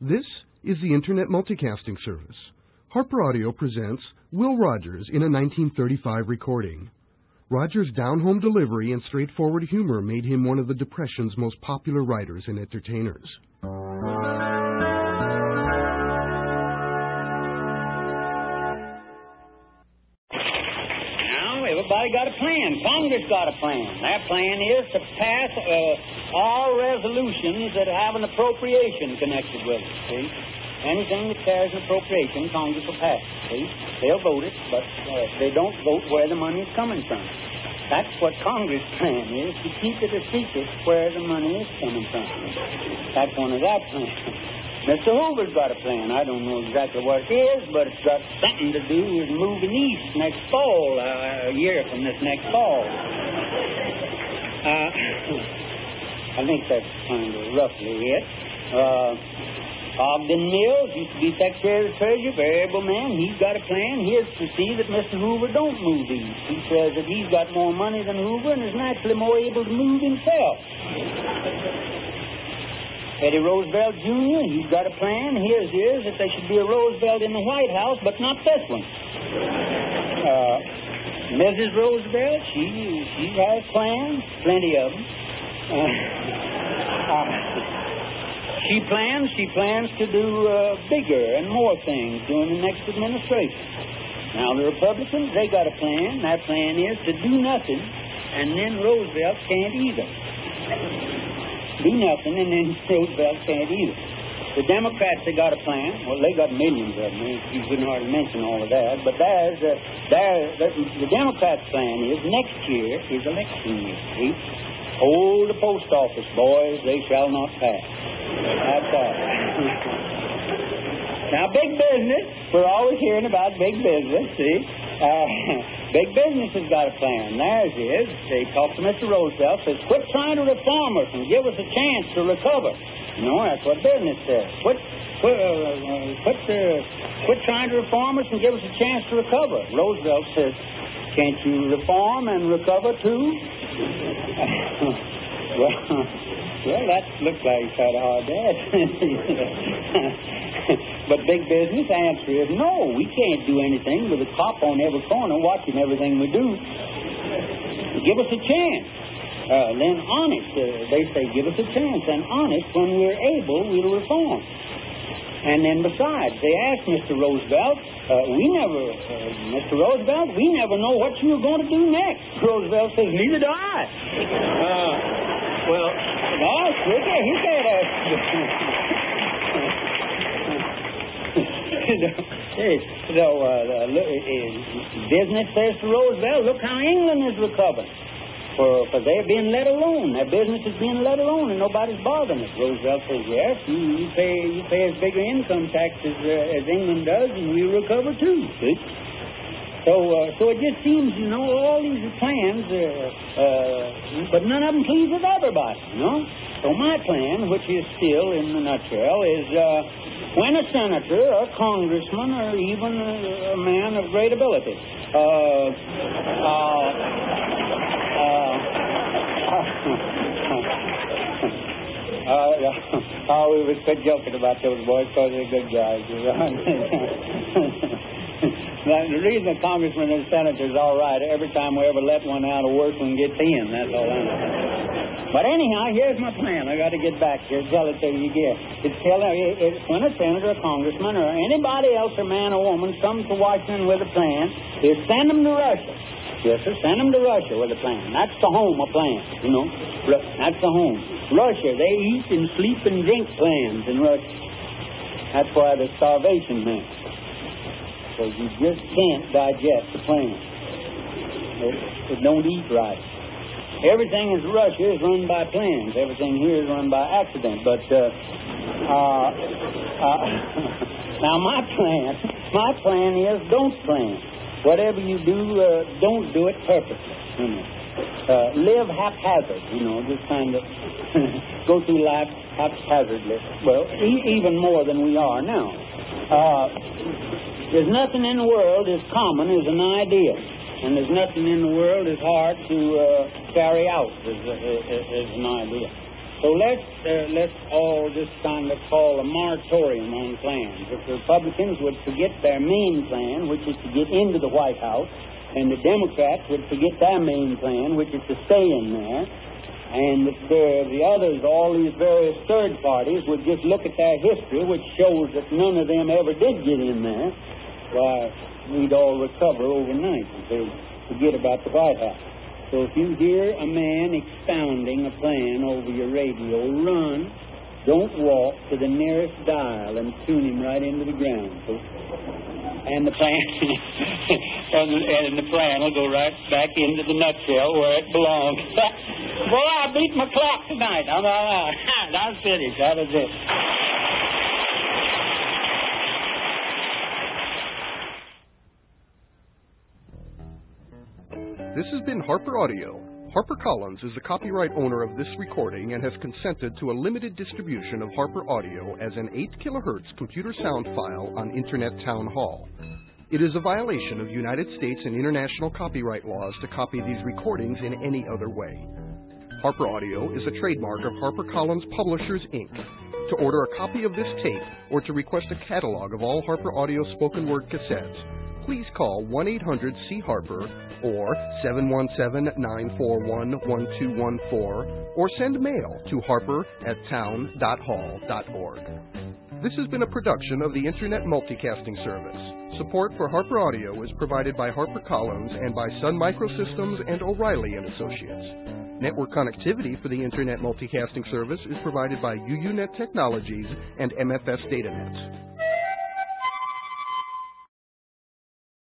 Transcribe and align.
This 0.00 0.26
is 0.62 0.76
the 0.82 0.92
Internet 0.92 1.28
Multicasting 1.28 1.96
Service. 2.04 2.36
Harper 2.88 3.22
Audio 3.22 3.50
presents 3.50 4.02
Will 4.30 4.58
Rogers 4.58 5.08
in 5.08 5.22
a 5.22 5.30
1935 5.30 6.28
recording. 6.28 6.90
Rogers' 7.48 7.90
down 7.96 8.20
home 8.20 8.38
delivery 8.38 8.92
and 8.92 9.02
straightforward 9.06 9.62
humor 9.62 10.02
made 10.02 10.26
him 10.26 10.44
one 10.44 10.58
of 10.58 10.68
the 10.68 10.74
Depression's 10.74 11.34
most 11.38 11.58
popular 11.62 12.04
writers 12.04 12.44
and 12.46 12.58
entertainers. 12.58 13.26
Plan. 22.38 22.82
Congress 22.82 23.24
got 23.28 23.48
a 23.48 23.56
plan. 23.58 24.00
That 24.02 24.26
plan 24.28 24.60
is 24.60 24.84
to 24.92 25.00
pass 25.18 25.50
uh, 25.56 26.36
all 26.36 26.76
resolutions 26.78 27.74
that 27.74 27.88
have 27.88 28.14
an 28.14 28.24
appropriation 28.24 29.16
connected 29.18 29.66
with 29.66 29.80
it. 29.82 29.92
See? 30.08 30.30
Anything 30.84 31.28
that 31.28 31.38
carries 31.44 31.72
an 31.72 31.82
appropriation, 31.82 32.50
Congress 32.50 32.86
will 32.86 32.98
pass. 32.98 33.22
See? 33.50 33.68
They'll 34.00 34.22
vote 34.22 34.44
it, 34.44 34.54
but 34.70 34.84
uh, 34.84 35.38
they 35.38 35.50
don't 35.50 35.74
vote 35.84 36.04
where 36.10 36.28
the 36.28 36.36
money 36.36 36.60
is 36.60 36.68
coming 36.76 37.02
from. 37.08 37.22
That's 37.88 38.10
what 38.20 38.34
Congress' 38.42 38.82
plan 38.98 39.32
is, 39.32 39.54
to 39.62 39.70
keep 39.80 40.02
it 40.02 40.10
a 40.10 40.20
secret 40.32 40.66
where 40.86 41.12
the 41.12 41.20
money 41.20 41.62
is 41.62 41.68
coming 41.78 42.06
from. 42.10 42.26
That's 43.14 43.30
one 43.38 43.52
of 43.52 43.60
that 43.60 43.80
plans. 43.90 44.65
Mr. 44.86 45.10
Hoover's 45.10 45.52
got 45.52 45.72
a 45.72 45.74
plan. 45.82 46.12
I 46.12 46.22
don't 46.22 46.46
know 46.46 46.62
exactly 46.62 47.02
what 47.02 47.22
it 47.22 47.34
is, 47.34 47.68
but 47.72 47.88
it's 47.88 48.04
got 48.06 48.20
something 48.40 48.70
to 48.70 48.78
do 48.86 49.16
with 49.18 49.28
moving 49.30 49.74
east 49.74 50.14
next 50.14 50.38
fall, 50.48 51.00
uh, 51.00 51.50
a 51.50 51.52
year 51.52 51.84
from 51.90 52.04
this 52.04 52.14
next 52.22 52.44
fall. 52.54 52.86
Uh, 52.86 54.70
I 56.38 56.46
think 56.46 56.68
that's 56.70 56.86
kind 57.10 57.34
of 57.34 57.52
roughly 57.58 58.14
it. 58.14 58.22
Uh, 58.70 59.18
Ogden 59.98 60.54
Mills 60.54 60.94
used 60.94 61.10
to 61.14 61.18
be 61.18 61.32
Secretary 61.34 61.90
of 61.90 61.96
Treasury, 61.98 62.30
very 62.36 62.60
able 62.62 62.82
man. 62.82 63.18
He's 63.18 63.36
got 63.40 63.56
a 63.56 63.60
plan. 63.66 64.06
Here's 64.06 64.28
to 64.38 64.46
see 64.54 64.76
that 64.76 64.86
Mr. 64.86 65.18
Hoover 65.18 65.48
don't 65.50 65.82
move 65.82 66.06
east. 66.06 66.38
He 66.46 66.62
says 66.70 66.94
that 66.94 67.06
he's 67.10 67.26
got 67.34 67.50
more 67.50 67.74
money 67.74 68.04
than 68.04 68.18
Hoover 68.22 68.52
and 68.52 68.62
is 68.62 68.74
naturally 68.74 69.14
more 69.14 69.36
able 69.36 69.64
to 69.64 69.70
move 69.70 70.00
himself. 70.00 70.58
Teddy 73.20 73.38
Roosevelt 73.38 73.94
Jr., 74.04 74.44
he's 74.44 74.68
got 74.70 74.86
a 74.86 74.90
plan. 75.00 75.36
His 75.36 75.72
is 75.72 76.04
that 76.04 76.18
there 76.18 76.28
should 76.28 76.48
be 76.48 76.58
a 76.58 76.64
Roosevelt 76.64 77.22
in 77.22 77.32
the 77.32 77.40
White 77.40 77.70
House, 77.70 77.98
but 78.04 78.20
not 78.20 78.36
this 78.44 78.60
one. 78.68 78.84
Uh, 78.84 80.60
Mrs. 81.32 81.74
Roosevelt, 81.74 82.42
she 82.52 83.08
she 83.16 83.32
has 83.40 83.64
plans, 83.72 84.22
plenty 84.44 84.76
of 84.76 84.92
them. 84.92 85.04
Uh, 85.72 85.88
uh, 87.16 87.24
she 88.68 88.84
plans, 88.86 89.30
she 89.34 89.48
plans 89.54 89.88
to 89.96 90.12
do 90.12 90.48
uh, 90.48 90.76
bigger 90.90 91.36
and 91.36 91.48
more 91.48 91.80
things 91.86 92.20
during 92.28 92.52
the 92.52 92.60
next 92.60 92.86
administration. 92.86 93.64
Now, 94.36 94.52
the 94.52 94.66
Republicans, 94.66 95.32
they 95.32 95.48
got 95.48 95.66
a 95.66 95.72
plan. 95.80 96.20
That 96.20 96.44
plan 96.44 96.76
is 96.76 96.98
to 97.06 97.12
do 97.22 97.40
nothing, 97.40 97.80
and 97.80 98.52
then 98.58 98.76
Roosevelt 98.84 99.38
can't 99.48 99.74
either 99.74 101.25
do 101.82 101.92
nothing, 101.92 102.38
and 102.38 102.52
then 102.52 102.76
Roosevelt 102.88 103.38
can't 103.46 103.70
either. 103.70 103.96
The 104.56 104.64
Democrats, 104.64 105.20
they 105.26 105.32
got 105.36 105.52
a 105.52 105.58
plan. 105.68 106.06
Well, 106.06 106.18
they 106.18 106.32
got 106.32 106.50
millions 106.50 106.96
of 106.96 107.12
them. 107.12 107.20
You 107.52 107.62
couldn't 107.68 107.84
hardly 107.84 108.10
mention 108.10 108.42
all 108.42 108.62
of 108.62 108.70
that. 108.70 109.04
But 109.04 109.18
there's, 109.18 109.58
uh, 109.60 109.76
there, 110.08 110.56
the, 110.56 110.70
the 111.00 111.06
Democrats' 111.12 111.68
plan 111.68 112.02
is 112.08 112.24
next 112.24 112.56
year 112.66 112.98
is 113.12 113.26
election 113.26 113.82
year. 113.84 113.98
See? 114.16 114.32
Hold 114.96 115.50
the 115.50 115.54
post 115.60 115.92
office, 115.92 116.24
boys. 116.34 116.80
They 116.88 117.04
shall 117.06 117.28
not 117.28 117.50
pass. 117.60 117.84
That's 117.84 118.96
all. 118.96 119.12
now, 121.36 121.52
big 121.52 121.76
business. 121.76 122.24
We're 122.54 122.64
always 122.64 122.98
hearing 122.98 123.26
about 123.26 123.58
big 123.58 123.82
business, 123.82 124.24
see? 124.40 124.64
Uh, 124.64 125.28
Big 125.96 126.12
business 126.12 126.52
has 126.52 126.68
got 126.68 126.88
a 126.88 126.94
plan. 127.00 127.38
Theirs 127.40 127.72
is. 127.72 128.08
They 128.28 128.44
talk 128.52 128.76
to 128.76 128.82
Mr. 128.84 129.08
Roosevelt, 129.08 129.64
says, 129.64 129.80
quit 129.88 130.04
trying 130.12 130.36
to 130.36 130.42
reform 130.42 130.98
us 130.98 131.08
and 131.14 131.26
give 131.26 131.46
us 131.46 131.56
a 131.56 131.64
chance 131.72 132.12
to 132.12 132.20
recover. 132.20 132.76
You 133.16 133.24
know, 133.24 133.40
that's 133.42 133.64
what 133.64 133.80
business 133.80 134.20
says. 134.28 134.44
Quit, 134.60 134.76
quit, 135.24 135.40
uh, 135.40 135.56
uh, 135.56 136.20
quit, 136.20 136.36
uh, 136.52 136.84
quit 137.24 137.40
trying 137.48 137.70
to 137.70 137.80
reform 137.80 138.18
us 138.18 138.26
and 138.30 138.42
give 138.42 138.52
us 138.52 138.60
a 138.60 138.78
chance 138.78 139.08
to 139.08 139.16
recover. 139.16 139.64
Roosevelt 139.72 140.26
says, 140.36 140.52
can't 141.16 141.40
you 141.46 141.74
reform 141.74 142.28
and 142.28 142.50
recover 142.50 142.92
too? 143.00 143.40
well, 145.58 145.72
well, 146.66 146.86
that 146.86 147.22
looks 147.22 147.42
like 147.44 147.76
kind 147.76 147.96
a 147.96 148.00
hard 148.00 148.26
to 148.26 148.32
but 151.08 151.26
big 151.26 151.48
business 151.48 151.90
answer 151.90 152.30
is 152.30 152.50
no, 152.50 152.92
we 152.96 153.06
can't 153.06 153.46
do 153.46 153.60
anything 153.60 154.10
with 154.10 154.20
a 154.20 154.26
cop 154.36 154.62
on 154.62 154.80
every 154.80 155.02
corner 155.08 155.38
watching 155.38 155.78
everything 155.78 156.18
we 156.18 156.26
do. 156.28 156.56
Give 158.04 158.18
us 158.18 158.26
a 158.30 158.38
chance. 158.38 158.86
Uh, 159.46 159.78
then 159.78 160.02
honest, 160.10 160.50
uh, 160.58 160.90
they 160.90 161.06
say, 161.14 161.30
give 161.32 161.46
us 161.46 161.54
a 161.54 161.62
chance. 161.72 162.02
And 162.08 162.24
honest, 162.24 162.66
when 162.74 162.98
we're 162.98 163.14
able, 163.38 163.70
we'll 163.70 164.00
reform. 164.00 164.42
And 165.46 165.64
then 165.64 165.82
besides, 165.82 166.34
they 166.42 166.50
asked 166.74 166.82
Mr. 166.90 167.14
Roosevelt, 167.14 167.78
uh, 167.78 168.26
we 168.34 168.50
never, 168.50 168.90
uh, 168.90 169.30
Mr. 169.54 169.78
Roosevelt, 169.78 170.34
we 170.34 170.48
never 170.48 170.76
know 170.76 170.98
what 170.98 171.22
you 171.22 171.34
are 171.34 171.40
going 171.40 171.62
to 171.62 171.68
do 171.68 171.88
next. 171.90 172.42
Roosevelt 172.42 172.96
says, 172.96 173.14
neither 173.14 173.38
do 173.38 173.46
I. 173.46 173.86
Uh, 173.86 175.35
well, 175.68 175.90
no, 176.38 176.72
can't, 177.02 177.24
he 177.24 177.34
can't 177.42 177.66
so, 183.14 183.26
uh, 183.42 183.86
look, 183.86 184.06
uh, 184.06 185.08
business 185.08 185.46
says 185.54 185.76
to 185.80 185.86
Roosevelt, 185.86 186.44
look 186.44 186.60
how 186.60 186.80
England 186.80 187.32
is 187.32 187.38
recovering. 187.38 187.90
For, 188.56 188.88
for 188.90 189.00
they're 189.00 189.26
being 189.26 189.50
let 189.52 189.66
alone. 189.66 190.14
Their 190.14 190.24
business 190.24 190.62
is 190.64 190.74
being 190.80 191.04
let 191.04 191.18
alone, 191.18 191.50
and 191.50 191.60
nobody's 191.60 192.02
bothering 192.02 192.40
it. 192.40 192.50
Roosevelt 192.58 193.02
says, 193.06 193.24
yes, 193.28 193.60
you, 193.68 193.76
you 193.76 194.10
pay 194.16 194.32
you 194.48 194.64
pay 194.70 194.88
as 194.88 194.96
big 194.98 195.14
an 195.14 195.24
income 195.24 195.68
tax 195.68 195.94
as, 196.00 196.16
uh, 196.24 196.56
as 196.56 196.66
England 196.66 197.04
does, 197.04 197.30
and 197.30 197.52
we 197.54 197.62
recover 197.62 198.14
too. 198.18 198.48
See? 198.60 198.76
So, 199.86 199.94
uh, 200.10 200.34
so 200.40 200.50
it 200.50 200.58
just 200.58 200.82
seems, 200.82 201.14
you 201.14 201.28
know, 201.28 201.46
all 201.46 201.80
these 201.80 202.02
plans, 202.18 202.66
uh, 202.66 203.06
uh, 203.38 204.32
but 204.32 204.42
none 204.42 204.64
of 204.64 204.74
them 204.74 204.82
pleases 204.82 205.22
everybody, 205.22 205.78
you 205.94 206.02
know. 206.02 206.26
So 206.60 206.74
my 206.74 206.98
plan, 207.06 207.48
which 207.48 207.62
is 207.70 207.86
still 207.96 208.32
in 208.32 208.50
a 208.50 208.60
nutshell, 208.66 209.22
is 209.22 209.46
uh, 209.54 209.86
when 210.34 210.56
a 210.56 210.66
senator, 210.72 211.30
a 211.30 211.46
congressman, 211.56 212.34
or 212.34 212.58
even 212.58 212.98
a, 212.98 213.52
a 213.54 213.56
man 213.56 213.94
of 213.94 214.10
great 214.10 214.32
ability, 214.32 214.74
uh, 215.14 215.70
uh, 216.42 216.90
uh, 218.18 218.58
uh, 222.26 223.30
oh, 223.30 223.54
we 223.54 223.62
was 223.62 223.78
quit 223.84 224.02
joking 224.02 224.34
about 224.34 224.60
those 224.62 224.84
boys 224.84 225.06
because 225.06 225.30
they're 225.30 225.48
good 225.48 225.70
guys. 225.70 226.02
now, 228.86 229.02
the 229.02 229.18
reason 229.18 229.50
a 229.50 229.60
congressman 229.60 230.14
and 230.14 230.30
senator 230.30 230.70
is 230.70 230.78
all 230.78 230.94
right, 230.94 231.18
every 231.18 231.50
time 231.50 231.74
we 231.74 231.82
ever 231.90 232.00
let 232.00 232.22
one 232.22 232.44
out, 232.46 232.62
a 232.62 232.70
worse 232.70 232.94
one 232.94 233.18
gets 233.18 233.34
in. 233.34 233.74
That's 233.74 233.90
all 233.90 234.06
I 234.06 234.22
know. 234.22 235.32
But 235.34 235.42
anyhow, 235.42 235.90
here's 235.90 236.22
my 236.22 236.30
plan. 236.30 236.70
I 236.70 236.78
got 236.78 236.94
to 236.94 236.98
get 237.02 237.18
back 237.18 237.40
here. 237.50 237.66
Tell 237.66 237.90
it 237.90 237.98
to 237.98 238.06
you 238.06 238.30
get. 238.30 238.54
It's 238.86 238.94
tell 239.02 239.18
uh, 239.18 239.34
it, 239.34 239.58
it's 239.58 239.82
when 239.90 240.06
a 240.06 240.14
senator, 240.14 240.54
a 240.54 240.60
congressman, 240.62 241.18
or 241.18 241.34
anybody 241.34 241.98
else, 241.98 242.14
a 242.14 242.22
man 242.22 242.54
or 242.54 242.62
woman, 242.62 242.94
comes 243.02 243.26
to 243.26 243.34
Washington 243.34 243.90
with 243.90 244.06
a 244.06 244.10
plan, 244.14 244.54
is 244.86 245.02
send 245.10 245.34
them 245.34 245.42
to 245.42 245.50
Russia. 245.50 245.94
Yes, 246.46 246.62
sir. 246.62 246.78
Send 246.78 247.02
them 247.02 247.10
to 247.10 247.18
Russia 247.18 247.58
with 247.58 247.74
a 247.74 247.80
plan. 247.82 248.14
That's 248.14 248.38
the 248.38 248.46
home 248.46 248.78
of 248.78 248.94
plans. 248.94 249.26
You 249.42 249.50
know, 249.50 249.66
that's 250.38 250.62
the 250.62 250.70
home. 250.70 251.02
Russia, 251.34 251.74
they 251.74 251.94
eat 252.06 252.30
and 252.30 252.46
sleep 252.54 252.86
and 252.86 253.02
drink 253.02 253.26
plans 253.34 253.82
in 253.90 253.98
Russia. 253.98 254.30
That's 255.34 255.50
why 255.58 255.74
the 255.74 255.90
starvation 255.98 256.62
man. 256.62 256.86
Because 258.16 258.32
you 258.38 258.48
just 258.48 258.80
can't 258.96 259.32
digest 259.32 259.92
the 259.92 259.98
plan. 260.08 260.32
It, 261.60 262.12
it 262.16 262.22
don't 262.22 262.46
eat 262.46 262.64
right. 262.72 262.96
Everything 263.84 264.32
in 264.32 264.42
Russia 264.52 264.94
is 264.94 265.02
run 265.02 265.26
by 265.28 265.44
plans. 265.44 265.94
Everything 265.96 266.38
here 266.38 266.62
is 266.62 266.68
run 266.68 266.88
by 266.88 267.04
accident. 267.20 267.62
But 267.62 267.84
uh, 267.92 268.08
uh, 268.88 269.28
uh, 270.00 271.20
now 271.20 271.36
my 271.44 271.60
plan, 271.76 272.16
my 272.54 272.72
plan 272.80 273.16
is 273.18 273.50
don't 273.50 273.76
plan. 273.84 274.16
Whatever 274.64 275.00
you 275.00 275.18
do, 275.24 275.60
uh, 275.60 276.00
don't 276.00 276.32
do 276.32 276.48
it 276.48 276.56
purposely. 276.66 276.96
You 277.38 277.48
know. 277.48 277.72
Uh, 277.96 278.52
live 278.56 278.88
haphazard. 278.88 279.62
You 279.72 279.80
know, 279.80 280.02
just 280.08 280.26
kind 280.26 280.54
of 280.54 280.64
go 281.66 281.84
through 281.84 282.02
life 282.04 282.28
haphazardly. 282.56 283.38
Well, 283.64 283.86
e- 283.92 284.36
even 284.40 284.56
more 284.58 284.84
than 284.84 285.04
we 285.04 285.16
are 285.18 285.42
now. 285.42 285.68
Uh, 287.76 287.80
there's 287.80 287.92
nothing 287.92 288.24
in 288.24 288.38
the 288.38 288.44
world 288.44 288.88
as 288.88 289.00
common 289.12 289.50
as 289.50 289.66
an 289.66 289.80
idea. 289.80 290.32
And 290.32 290.96
there's 290.96 291.10
nothing 291.10 291.46
in 291.46 291.60
the 291.60 291.68
world 291.68 292.06
as 292.06 292.18
hard 292.20 292.56
to 292.68 292.78
uh, 292.96 293.52
carry 293.52 293.88
out 293.88 294.12
as, 294.24 294.38
as, 294.48 295.04
as, 295.12 295.28
an 295.36 295.44
idea. 295.44 295.88
So 296.40 296.52
let's 296.52 296.84
uh, 297.04 297.32
let's 297.32 297.56
all 297.72 298.12
just 298.12 298.32
kind 298.42 298.70
of 298.70 298.78
call 298.88 299.20
a 299.20 299.24
moratorium 299.24 300.12
on 300.12 300.36
plans. 300.38 300.88
If 300.88 301.06
the 301.06 301.14
Republicans 301.16 301.78
would 301.80 301.96
forget 302.04 302.30
their 302.42 302.60
main 302.60 303.08
plan, 303.08 303.48
which 303.48 303.64
is 303.68 303.76
to 303.84 303.88
get 303.92 304.08
into 304.08 304.38
the 304.38 304.48
White 304.48 304.78
House, 304.78 305.08
and 305.56 305.72
the 305.72 305.80
Democrats 305.80 306.44
would 306.48 306.68
forget 306.68 307.00
their 307.00 307.20
main 307.20 307.56
plan, 307.56 307.96
which 307.96 308.12
is 308.12 308.20
to 308.28 308.36
stay 308.44 308.68
in 308.68 308.92
there, 308.92 309.24
and 309.96 310.28
the, 310.28 310.88
the 310.92 311.00
others, 311.04 311.40
all 311.44 311.72
these 311.72 311.94
various 311.96 312.36
third 312.48 312.76
parties, 312.82 313.24
would 313.26 313.44
just 313.44 313.64
look 313.64 313.84
at 313.88 313.96
their 313.96 314.18
history, 314.20 314.64
which 314.64 314.84
shows 314.96 315.32
that 315.32 315.48
none 315.52 315.76
of 315.80 315.88
them 315.88 316.12
ever 316.12 316.36
did 316.36 316.64
get 316.64 316.80
in 316.80 317.00
there, 317.00 317.32
why, 317.92 318.32
we'd 318.70 318.92
all 318.92 319.20
recover 319.20 319.64
overnight 319.64 320.26
if 320.26 320.48
they 320.48 320.64
forget 321.08 321.34
about 321.34 321.64
the 321.64 321.70
White 321.70 321.98
House. 321.98 322.26
So 322.70 322.82
if 322.82 322.96
you 322.96 323.14
hear 323.14 323.54
a 323.54 323.66
man 323.66 324.10
expounding 324.14 325.06
a 325.06 325.12
plan 325.20 325.62
over 325.62 325.90
your 325.90 326.10
radio, 326.10 326.66
run. 326.82 327.30
Don't 327.86 328.18
walk 328.18 328.56
to 328.70 328.76
the 328.76 328.88
nearest 328.88 329.46
dial 329.46 329.96
and 329.96 330.12
tune 330.26 330.44
him 330.44 330.60
right 330.60 330.82
into 330.82 331.04
the 331.04 331.12
ground. 331.14 331.54
And 332.86 333.06
the 333.06 333.12
plan, 333.12 333.38
and, 333.62 334.90
and 334.90 335.38
the 335.38 335.48
plan 335.50 335.80
will 335.82 335.94
go 335.94 336.10
right 336.10 336.34
back 336.50 336.70
into 336.74 337.04
the 337.04 337.14
nutshell 337.14 337.74
where 337.74 337.98
it 337.98 338.10
belongs. 338.10 338.58
Boy, 339.50 339.66
I 339.78 339.92
beat 339.94 340.16
my 340.16 340.26
clock 340.32 340.66
tonight. 340.66 341.06
I'm 341.08 341.24
all 341.24 341.44
right. 341.46 341.76
I'm 342.18 342.42
finished. 342.42 342.78
That 342.78 342.98
is 342.98 343.08
it. 343.10 344.25
This 351.76 351.92
has 351.92 352.00
been 352.06 352.20
Harper 352.20 352.56
Audio. 352.56 352.98
HarperCollins 353.36 354.02
is 354.02 354.14
the 354.14 354.22
copyright 354.22 354.70
owner 354.78 355.02
of 355.02 355.14
this 355.18 355.26
recording 355.36 355.92
and 355.92 356.02
has 356.02 356.14
consented 356.22 356.74
to 356.78 356.90
a 356.90 356.98
limited 356.98 357.36
distribution 357.36 358.00
of 358.00 358.08
Harper 358.14 358.48
Audio 358.48 358.94
as 358.94 359.12
an 359.14 359.28
8 359.34 359.58
kilohertz 359.60 360.16
computer 360.16 360.54
sound 360.62 360.86
file 360.96 361.34
on 361.36 361.50
Internet 361.50 362.02
Town 362.02 362.28
Hall. 362.28 362.66
It 363.30 363.42
is 363.42 363.54
a 363.54 363.60
violation 363.60 364.22
of 364.22 364.30
United 364.30 364.68
States 364.78 365.02
and 365.04 365.14
international 365.14 365.68
copyright 365.68 366.26
laws 366.26 366.54
to 366.62 366.68
copy 366.68 367.02
these 367.02 367.22
recordings 367.26 367.76
in 367.84 368.02
any 368.02 368.24
other 368.32 368.48
way. 368.48 368.82
Harper 369.60 369.86
Audio 369.86 370.34
is 370.34 370.46
a 370.46 370.58
trademark 370.58 371.00
of 371.00 371.12
HarperCollins 371.20 371.90
Publishers, 371.94 372.40
Inc. 372.54 372.74
To 373.28 373.36
order 373.36 373.64
a 373.64 373.76
copy 373.76 374.04
of 374.04 374.12
this 374.12 374.42
tape 374.42 374.62
or 374.90 375.02
to 375.02 375.12
request 375.12 375.48
a 375.50 375.68
catalog 375.68 376.14
of 376.14 376.22
all 376.22 376.40
Harper 376.46 376.74
Audio 376.74 377.04
spoken 377.16 377.46
word 377.46 377.68
cassettes, 377.68 378.64
please 378.64 378.86
call 378.96 379.22
1 379.26 379.46
800 379.46 379.94
C 380.08 380.20
Harper 380.20 380.85
or 381.02 381.34
717 381.62 382.60
941 382.60 383.52
1214 383.52 385.12
or 385.16 385.30
send 385.38 385.60
mail 385.60 386.00
to 386.10 386.20
harper 386.20 386.66
at 386.86 386.96
town.hall.org. 387.08 388.80
This 389.62 389.72
has 389.76 389.86
been 389.88 390.02
a 390.02 390.06
production 390.06 390.60
of 390.60 390.74
the 390.74 390.86
Internet 390.86 391.22
Multicasting 391.22 391.96
Service. 392.04 392.76
Support 392.78 393.12
for 393.16 393.26
Harper 393.26 393.58
Audio 393.58 394.02
is 394.02 394.10
provided 394.18 394.54
by 394.54 394.70
HarperCollins 394.70 395.64
and 395.64 395.74
by 395.74 395.88
Sun 396.00 396.18
Microsystems 396.18 397.00
and 397.10 397.22
O'Reilly 397.22 397.74
and 397.74 397.86
Associates. 397.86 398.76
Network 399.00 399.30
connectivity 399.32 400.00
for 400.02 400.08
the 400.08 400.22
Internet 400.22 400.58
Multicasting 400.60 401.30
Service 401.30 401.60
is 401.70 401.76
provided 401.82 402.20
by 402.20 402.36
UUNet 402.36 402.96
Technologies 402.96 403.66
and 403.98 404.12
MFS 404.12 404.60
DataNet. 404.70 405.55